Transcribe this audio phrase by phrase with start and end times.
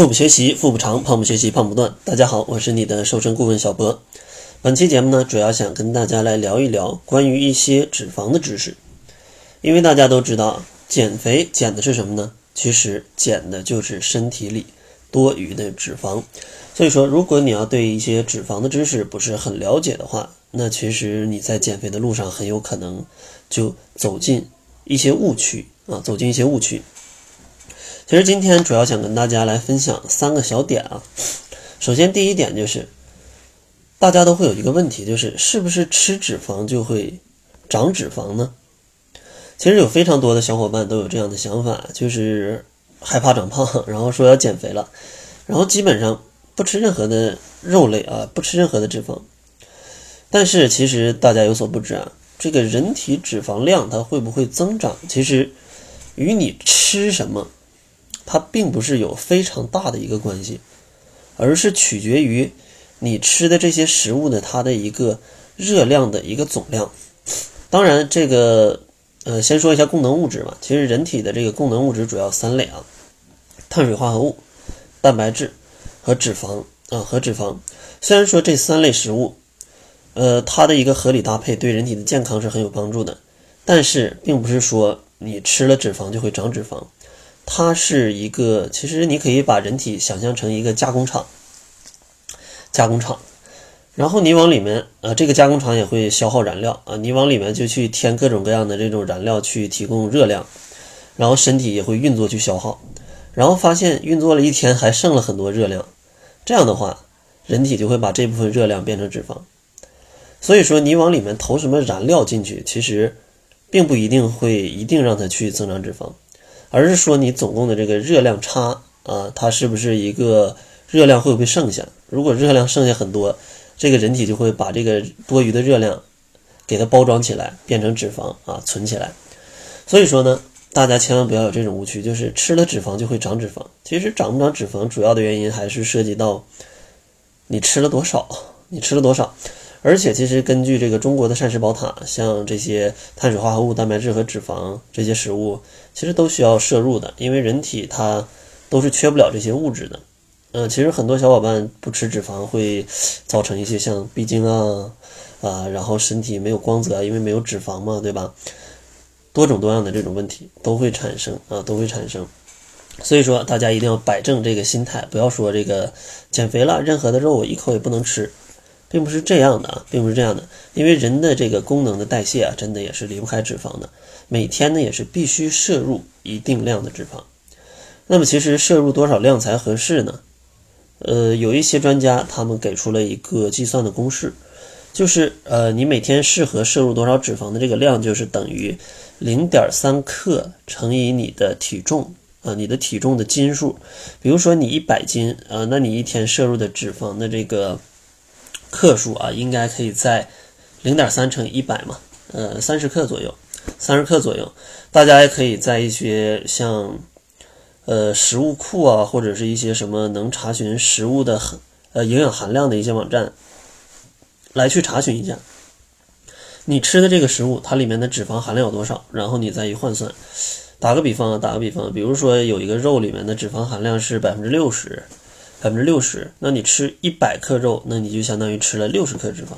[0.00, 1.94] 腹部学习，腹部长；胖不学习，胖不断。
[2.06, 4.00] 大家好，我是你的瘦身顾问小博。
[4.62, 8.78] 本期节目呢，主要想跟大家来聊一聊关于一些脂肪的知识。
[9.60, 12.32] 因为大家都知道，减肥减的是什么呢？
[12.54, 14.64] 其实减的就是身体里
[15.10, 16.22] 多余的脂肪。
[16.74, 23.04] 所以说，如果你要对一些脂肪的知识不是很了解的话，那其实你在减肥的路上很有可能
[23.50, 24.48] 就走进
[24.84, 26.80] 一些误区啊，走进一些误区。
[28.06, 31.02] 其实今天主要想跟大家来分享三个小点啊。
[31.78, 32.88] 首先，第一点就是，
[33.98, 37.20] 大家都会有一个问题，就是是不是吃脂肪就会
[37.68, 38.52] 长脂肪呢？
[39.56, 42.64] 其实有非常多的小伙伴都有这样的想法，就是
[43.00, 44.90] 害怕长胖， 然后说要减肥了，
[45.46, 46.22] 然后基本上
[46.56, 49.20] 不吃任何的肉类啊，不吃任何的脂肪。
[50.30, 55.52] 但是其实大家有所不知啊，这个人体脂肪量它会不会增长，其实
[56.16, 57.46] 与你吃什么。
[58.32, 60.60] 它并不是有非常大的一个关系，
[61.36, 62.52] 而是取决于
[63.00, 65.18] 你吃的这些食物的它的一个
[65.56, 66.92] 热量的一个总量。
[67.70, 68.82] 当然，这个
[69.24, 70.56] 呃，先说一下功能物质吧。
[70.60, 72.84] 其实人体的这个功能物质主要三类啊：
[73.68, 74.36] 碳水化合物、
[75.00, 75.52] 蛋白质
[76.00, 77.56] 和脂肪啊和脂肪。
[78.00, 79.34] 虽然说这三类食物，
[80.14, 83.18] 呃，它的一个合理搭配对人体的健康是很有帮助的，
[83.64, 86.84] 但是并不是说你吃了脂肪就会长脂肪。
[87.46, 91.26] 它是一个，其实你可以把人体想象成一个加工厂，
[92.70, 93.18] 加工厂，
[93.96, 100.46] 然后你往里面，呃，这个加工厂也会消耗燃料啊，你往里面就去添各种各样的这种燃料去提供热量，
[101.16, 102.80] 然后身体也会运作去消耗，
[103.34, 105.84] 然后发现运作了一天还剩了很多热量，
[106.44, 107.04] 这样的话，
[107.46, 109.38] 人体就会把这部分热量变成脂肪，
[110.40, 113.16] 所以说你往里面投什么燃料进去，其实
[113.70, 116.12] 并不一定会一定让它去增长脂肪。
[116.70, 120.56] 而是说你总共的这个热量差啊，它是不是一个
[120.88, 121.86] 热量会不会剩下？
[122.08, 123.36] 如果热量剩下很多，
[123.76, 126.02] 这个人体就会把这个多余的热量
[126.66, 129.12] 给它包装起来，变成脂肪啊，存起来。
[129.86, 130.40] 所以说呢，
[130.72, 133.66] 大家千万不要有这种误区，就是吃了脂肪就会长脂肪。
[133.82, 136.44] 其实长不长脂肪，主要的原因还是涉及到
[137.48, 138.28] 你吃了多少，
[138.68, 139.34] 你吃了多少。
[139.82, 145.58] 而且，其实根据这个中国的膳食宝塔，像这些碳水化合物、蛋白质和脂肪这些食物，
[145.94, 148.28] 其实都需要摄入的，因为人体它
[148.68, 150.00] 都是缺不了这些物质的。
[150.52, 152.84] 嗯，其实很多小伙伴不吃脂肪，会
[153.26, 154.92] 造成一些像闭经啊
[155.40, 158.34] 啊，然后身体没有光泽，因为没有脂肪嘛，对吧？
[159.32, 162.26] 多种多样的这种问题都会产生啊，都会产生。
[163.02, 165.90] 所以说，大家一定要摆正这个心态，不要说这个
[166.30, 168.30] 减肥了，任何的肉我一口也不能吃。
[168.90, 173.88] 并不是这样的啊，并不是这样的，因为人的这个功能的代谢啊，真的也是离不开脂肪的。
[174.26, 177.22] 每天呢，也是必须摄入一定量的脂肪。
[178.08, 180.18] 那么，其实摄入多少量才合适呢？
[180.98, 184.32] 呃，有一些专家他们给出了一个计算的公式，
[184.92, 188.76] 就是呃，你每天适合摄入多少脂肪的这个量，就是等于
[189.20, 192.12] 零点三克乘以你的体重
[192.42, 193.78] 啊，你的体重的斤数。
[194.20, 197.78] 比如说你一百斤啊，那你一天摄入的脂肪的这个。
[198.70, 200.28] 克数啊，应该可以在
[200.82, 201.98] 零点三乘以一百嘛，
[202.32, 203.34] 呃，三十克左右，
[203.78, 204.52] 三十克左右。
[204.90, 206.98] 大家也可以在一些像
[207.84, 211.58] 呃食物库啊，或者是一些什么能查询食物的含
[211.92, 213.32] 呃营养含量的一些网站
[214.52, 215.38] 来去查询一下，
[216.64, 220.12] 你吃的这个食物它里面的脂肪含量有多少，然后你再一换算。
[220.78, 225.02] 打个比方啊，打个比方，比如说有一个肉里面的脂肪含量是百分之六十。
[225.60, 229.48] 百分之六十，那你吃一百克肉，那你就相当于吃了六十克脂肪。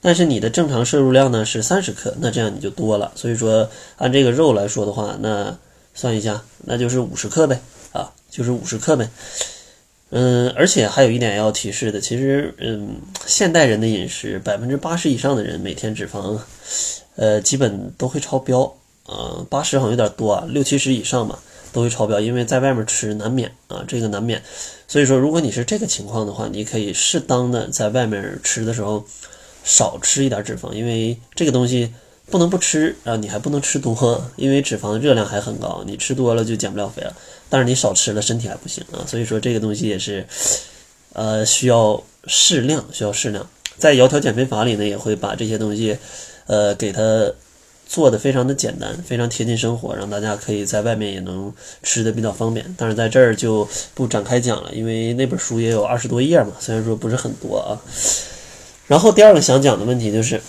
[0.00, 3.12] 但是你的正常摄入量呢是三十克，那这样你就多了。
[3.14, 5.58] 所以说按这个肉来说的话，那
[5.92, 7.60] 算一下，那就是五十克呗，
[7.92, 9.10] 啊，就是五十克呗。
[10.10, 12.96] 嗯，而且还有一点要提示的，其实，嗯，
[13.26, 16.38] 现代人的饮食，百分之八十以上的人每天脂肪，
[17.16, 18.62] 呃，基本都会超标，
[19.04, 21.38] 啊，八十好像有点多啊，六七十以上吧。
[21.72, 24.42] 都会超标，因为在外面吃难免啊，这个难免。
[24.86, 29.04] 所以说，如果你是这个情况的话，你可以适当的在外面吃的时候
[29.64, 31.92] 少吃一点脂肪，因为这个东西
[32.30, 37.14] 不能不吃啊，你还不能吃多，因为脂肪热量还很高，你吃多了就减不了肥了。
[37.50, 39.04] 但是你少吃了，身体还不行啊。
[39.06, 40.26] 所以说，这个东西也是
[41.12, 43.48] 呃需要适量，需要适量。
[43.76, 45.98] 在窈窕减肥法里呢，也会把这些东西
[46.46, 47.02] 呃给它。
[47.88, 51.52] 做的非常的简单，非常贴近生活，让大家可以在外面也能
[51.82, 52.74] 吃的比较方便。
[52.76, 57.80] 但是在这儿就不展开讲了，因为那本书也有二十多页嘛，虽然说不是很多啊。
[58.86, 60.40] 然后第二个想讲的问题就是，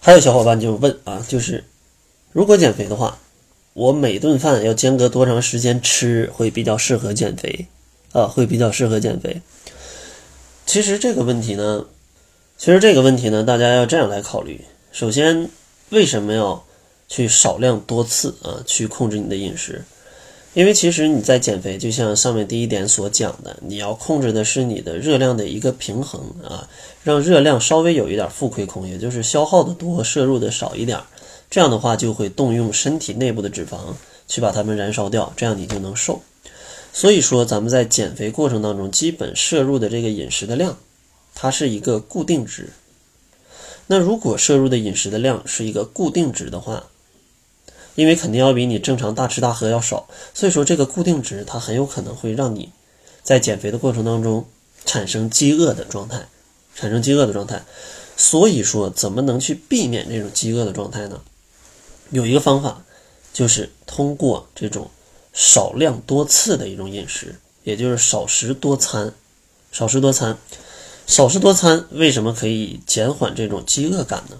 [0.00, 1.62] 还有小伙伴就问啊，就是
[2.32, 3.18] 如果减肥的话，
[3.72, 7.66] 我每顿饭要间隔多长时间吃会比较适合减肥
[8.10, 8.26] 啊？
[8.26, 9.40] 会比较适合减肥。
[10.66, 11.86] 其实这个问题呢，
[12.58, 14.60] 其实这个问题呢，大家要这样来考虑。
[14.90, 15.50] 首先，
[15.90, 16.64] 为什么要
[17.08, 19.84] 去少量多次啊去控制你的饮食？
[20.54, 26.68] 因为其实你在减肥，就像上面第一点所讲的，你要控制的是你的热量的一个平衡啊，
[27.02, 30.98] 让热量稍微有一点负亏空，也就是消耗的多，摄入的少一点。
[31.50, 33.78] 这样的话就会动用身体内部的脂肪
[34.28, 36.22] 去把它们燃烧掉，这样你就能瘦。
[36.92, 40.76] 所以说，咱们在减肥过程当中，基本摄入的这个饮食的量，
[41.34, 42.68] 它是一个固定值。
[43.86, 46.84] 那如果摄入的饮食的量是一个固定值的话，
[47.94, 52.70] 因为肯定要比你正常大吃大喝要少，所以说这个固定值它很有可能会让你
[53.22, 54.46] 在减肥的过程当中
[54.84, 56.26] 产生饥饿的状态，
[56.74, 57.62] 产生饥饿的状态。
[58.16, 61.20] 所以说，怎么能去避免这种饥饿的状态呢？
[62.10, 62.84] 有一个方法，
[63.32, 64.90] 就是通过这种
[65.32, 67.34] 少量多次的一种饮食，
[67.64, 69.12] 也就是少食多餐。
[69.72, 70.38] 少食多餐，
[71.06, 74.36] 少食多餐为什么可以减缓这种饥饿感呢？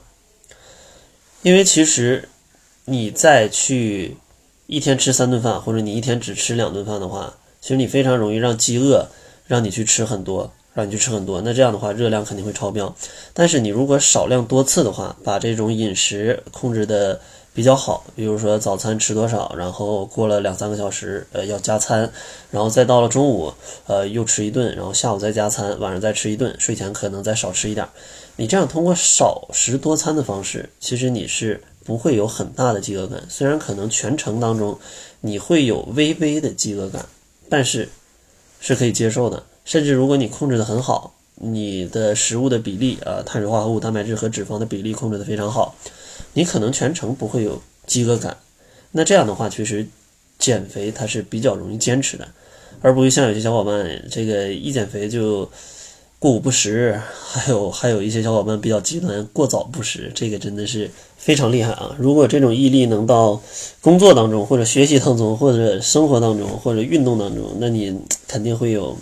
[1.42, 2.28] 因为其实
[2.86, 4.16] 你再去
[4.66, 9.08] 一天吃三顿饭，或者你一天只吃两顿饭的话，其实你非常容易让饥饿
[9.46, 11.40] 让你去吃很多，让你去吃很多。
[11.42, 12.94] 那这样的话，热量肯定会超标。
[13.32, 17.20] 但是你如果少量多次的话，把这种饮食控制的。
[17.54, 22.12] 比较好，比如说早餐吃多少，然后过了两三个小时，呃，要加餐，
[22.50, 23.54] 然后再到了中午，
[23.86, 27.88] 呃，又吃一顿，然后下午再加餐，晚上再吃一顿，睡前可能再少吃一点。
[28.36, 33.22] 你这样通过少食多餐的方式，其实你是不会有很大的饥饿感。
[33.28, 34.76] 虽然可能全程当中
[35.20, 37.06] 你会有微微的饥饿感，
[37.48, 37.88] 但是
[38.58, 39.40] 是可以接受的。
[39.64, 45.74] 甚至如果你控制的很好，你的食物的比例啊，碳水化合物、蛋白质和脂肪的比例控制的非常好。
[46.32, 48.36] 你可能全程不会有饥饿感，
[48.92, 49.86] 那这样的话，其实
[50.38, 52.26] 减肥它是比较容易坚持的，
[52.80, 55.48] 而不会像有些小伙伴这个一减肥就
[56.18, 61.94] 过午不食，还有还有一些小伙伴比较极端，过早不食，这个真的是非常厉害啊！
[61.98, 63.40] 如果这种毅力能到
[63.80, 67.96] 工作当中，或者学习当中，或者生活当中，或者运动当中，那你
[68.26, 68.96] 肯定会有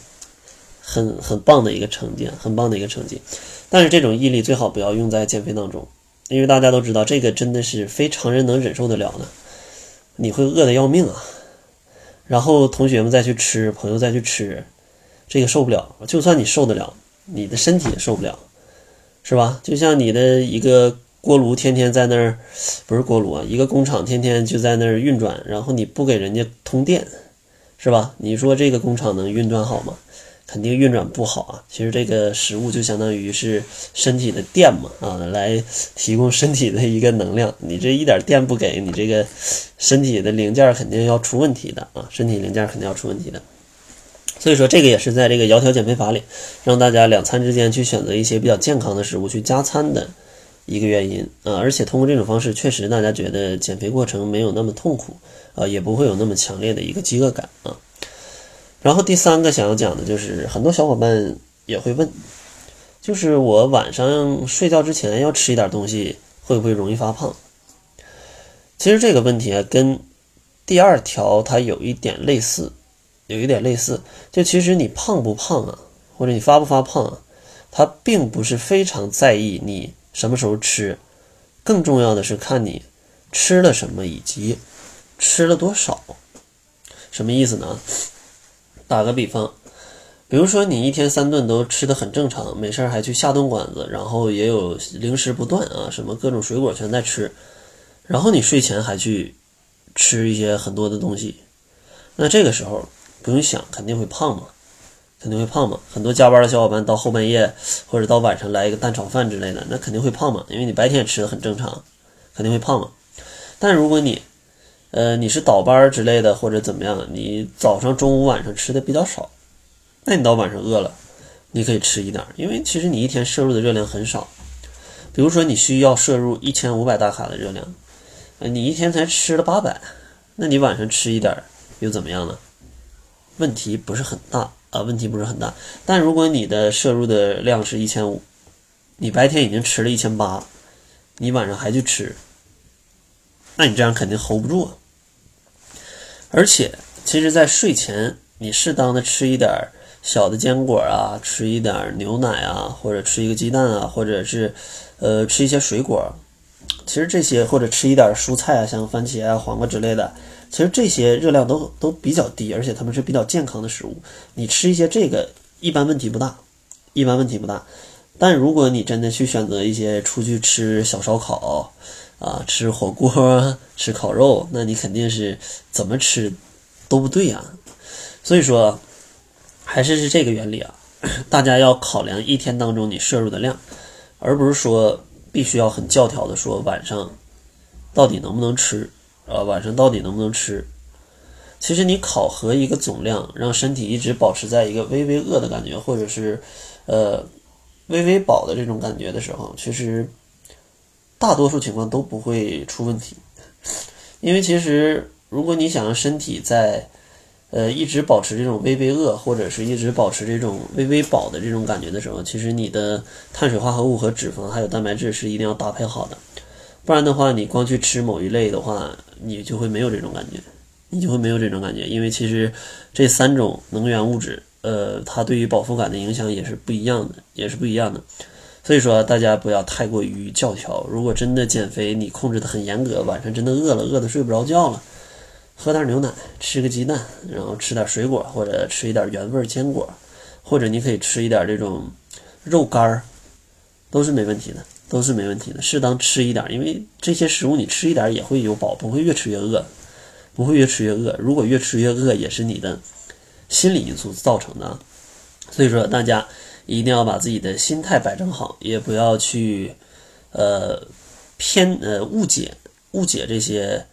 [0.83, 3.23] 很很棒的一个成绩，很棒的一个成绩。
[3.71, 5.89] 但是这种毅力最好不要用在减肥当中。
[6.29, 9.27] 因为大家都知道，这个真的是非常人能忍受得了的，
[10.17, 11.23] 你会饿得要命啊！
[12.27, 14.65] 然后同学们再去吃，朋友再去吃，
[15.29, 15.95] 这个受不了。
[16.07, 16.95] 就算你受得了，
[17.27, 18.39] 你的身体也受不了，
[19.23, 19.61] 是吧？
[19.63, 22.39] 就像你的一个锅炉天天在那儿，
[22.87, 27.07] 不是锅炉啊，一个工厂天天就在那儿运转，然后你不给人家通电，
[27.77, 28.15] 是吧？
[28.17, 29.99] 你说这个工厂能运转好吗？
[30.53, 31.65] 肯定运转不好啊！
[31.67, 33.63] 其实这个食物就相当于是
[33.95, 35.65] 身体的电嘛，啊，来
[35.97, 37.55] 提供身体的一个能量。
[37.59, 39.27] 你这一点电不给你，这个
[39.79, 42.07] 身体的零件肯定要出问题的啊！
[42.11, 43.41] 身体零件肯定要出问题的。
[44.39, 46.23] 所以说，这个也是在这个窈窕减肥法里，
[46.65, 50.11] 让大家两餐之间去选择一些比较健康的食物去加餐的
[50.67, 51.57] 一个原因啊！
[51.57, 55.17] 而且通过这种方式，确实大家觉得减肥过程没有那么痛苦
[55.55, 57.75] 啊，也不会有那么强烈的一个饥饿感啊。
[58.83, 61.37] 然后第三个想要讲的就是，很多小伙伴
[61.67, 62.11] 也会问，
[63.01, 67.35] 就是我晚上睡觉之前要吃一点东西，会不会容易发胖？
[68.79, 70.01] 其实这个问题啊，跟
[70.67, 72.73] 第二条它有一点类似，
[73.29, 74.01] 有一点类似。
[74.33, 75.79] 就其实你胖不胖啊，
[76.19, 77.19] 或者你发不发胖啊，
[77.71, 80.99] 它并不是非常在意你什么时候吃，
[81.63, 82.83] 更重要的是看你
[83.31, 84.59] 吃了什么以及
[85.21, 86.03] 吃了多少。
[87.13, 87.79] 什么意思呢？
[88.93, 89.51] 打个比方，
[90.29, 97.33] 比如说你一天三顿都吃的很正常，没事儿还去下顿馆子，然后也有零食不断啊，什么各种水果全在吃，
[98.05, 99.35] 然后你睡前还去
[99.95, 101.37] 吃一些很多的东西，
[102.17, 102.87] 那这个时候
[103.23, 104.43] 不用想，肯定会胖嘛，
[105.19, 105.81] 肯定会胖嘛。
[105.91, 107.51] 很多加班的小伙伴到后半夜
[107.87, 111.83] 或者到晚上来一个蛋炒饭之类的，那肯定会胖嘛，因为你白天也吃的很正常，
[112.35, 112.91] 肯定会胖嘛。
[113.59, 114.21] 但如果你
[114.93, 117.09] 呃，你是倒班之类的，或者怎么样？
[117.13, 119.31] 你早上、中午、晚上吃的比较少，
[120.05, 120.95] 那你到晚上饿了，
[121.53, 124.29] 你可以吃一点，因为其实你一天摄入的热量很少。
[125.15, 127.75] 比如说，你需要摄入一千五百大卡的热量，
[128.39, 129.81] 呃，你一天才吃了八百，
[130.37, 131.43] 那你晚上吃一点
[131.81, 132.39] 又怎么样呢？
[133.39, 135.55] 问题不是很大啊，问题不是很大。
[135.87, 138.21] 但如果你的摄入的量是一千五，
[138.99, 140.45] 你白天已经吃了一千八，
[141.17, 142.15] 你晚上还去吃，
[143.57, 144.77] 那你这样肯定 hold 不住啊。
[146.33, 146.73] 而且，
[147.05, 149.69] 其实，在睡前，你适当的吃一点
[150.03, 154.55] 小的坚果啊，吃一点牛奶啊，或者吃一个鸡蛋啊，或者是，
[154.99, 156.11] 呃，吃一些水果，
[156.87, 160.11] 其实这些或者吃一点蔬菜啊，像番茄啊、黄瓜之类的，
[160.51, 163.95] 其实这些热量都都比较低，而且它们是比较健康的食物。
[164.35, 165.29] 你吃一些这个，
[165.61, 166.39] 一般问题不大，
[166.95, 167.63] 一般问题不大。
[168.19, 171.73] 但如果你真的去选择一些出去吃小烧烤
[172.23, 175.37] 啊、吃火锅、吃烤肉，那你肯定是
[175.73, 176.33] 怎么吃
[176.89, 177.45] 都不对呀。
[178.23, 178.79] 所以说，
[179.65, 180.73] 还是是这个原理啊，
[181.29, 183.59] 大家要考量一天当中你摄入的量，
[184.21, 185.03] 而不是说
[185.33, 187.11] 必须要很教条的说晚上
[187.93, 188.89] 到底能不能吃
[189.27, 190.65] 啊，晚上到底能不能吃。
[191.59, 196.41] 其实你考核一个总量，让身体一直保持在一个微微饿的感觉，或者是
[196.87, 197.25] 呃
[197.89, 200.09] 微微饱的这种感觉的时候，其实
[201.23, 203.15] 大多数情况都不会出问题。
[204.21, 206.85] 因为其实如果你想让身体在
[207.51, 213.03] 呃一直保持这种微微饿，或者是一直保持这种微微饱的这种感觉的时候，其实你的
[213.33, 216.19] 碳水化合物和脂肪还有蛋白质是一定要搭配好的，
[216.85, 218.91] 不然的话，你光去吃某一类的话，
[219.23, 220.41] 你就会没有这种感觉。
[220.95, 222.53] 你就会没有这种感觉，因为其实
[222.93, 227.99] 这三种能源物质，呃，它对于饱腹感的影响也是不一样的，也是不一样的。
[228.65, 230.87] 所以说，大家不要太过于教条。
[230.89, 234.83] 如果真的减肥，你控制的很严格，晚上真的饿了，饿的睡不着觉了，
[235.57, 239.93] 喝点牛奶，吃个鸡蛋，然后吃点水果，或者吃一点原味坚果，
[240.43, 241.91] 或者你可以吃一点这种
[242.45, 243.03] 肉干儿，
[243.91, 245.61] 都是没问题的，都是没问题的。
[245.61, 249.65] 适当吃一点，因为这些食物你吃一点也会有饱，不会越吃越饿。
[250.35, 252.81] 不会越吃越饿，如果越吃越饿，也是你的
[253.51, 254.79] 心理因素造成的。
[255.51, 256.27] 所以说，大家
[256.67, 259.75] 一定要把自己的心态摆正好，也不要去
[260.33, 260.87] 呃
[261.37, 262.55] 偏呃误解
[262.93, 263.87] 误解这些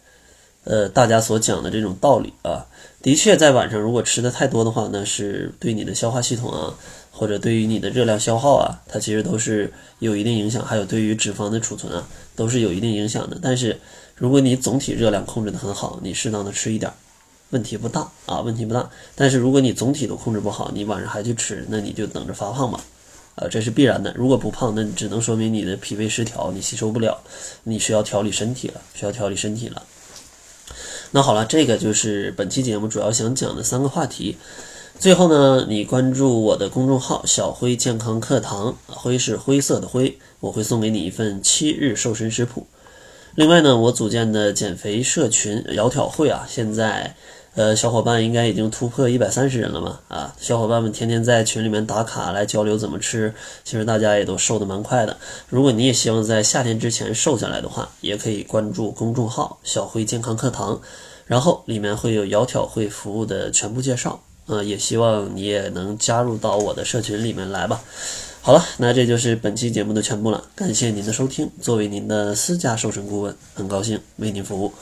[0.64, 2.66] 呃大家所讲的这种道理啊。
[3.02, 6.74] 的确，在晚上如果吃的太多的话呢，是对你的消化系统啊，
[7.10, 13.38] 或者对于你的热量消耗啊，它其实都是有一定影响，还有对于脂肪的储存啊，都是有一定影响的。
[13.40, 13.80] 但是，
[14.14, 16.92] 如果你总体热量控制的很好，你适当的吃一点，
[17.50, 18.90] 问题不大啊，问题不大。
[19.14, 22.80] 但是如果你总体都控制不好，你晚上还去吃，那你就等着发胖吧，
[23.36, 24.12] 啊，这是必然的。
[24.16, 27.18] 如果不胖，那只能说明你的脾胃失调，你吸收不了，
[27.64, 29.82] 你需要调理身体了，需要调理身体了。
[31.12, 34.36] 那好了，这个就是本期节目主要想讲的三个话题。
[34.98, 42.66] 最后呢，你关注我的公众号“小辉健康课堂”，灰是灰色的灰，我会送给你一份七日瘦身食谱。
[43.34, 47.16] 另外呢，我组建的减肥社群“窈窕会”啊，现在
[47.60, 55.14] 呃小伙伴应该已经突破一百三十人了嘛啊，小伙伴们天天在群里面打卡来交流怎么吃，其实大家也都瘦的蛮快的。
[55.50, 60.80] 如果你也希望在夏天之前瘦下来的话，也可以关注公众号“小辉健康课堂”，
[61.28, 64.22] 然后里面会有窈窕会服务的全部介绍。
[64.46, 67.82] 呃，也希望你也能加入到我的社群里面来吧。
[68.40, 71.50] 好了，那这就是本期节目的全部了，感谢您的收听。
[71.60, 74.72] 作为您的私家瘦身顾问，很高兴为您服务。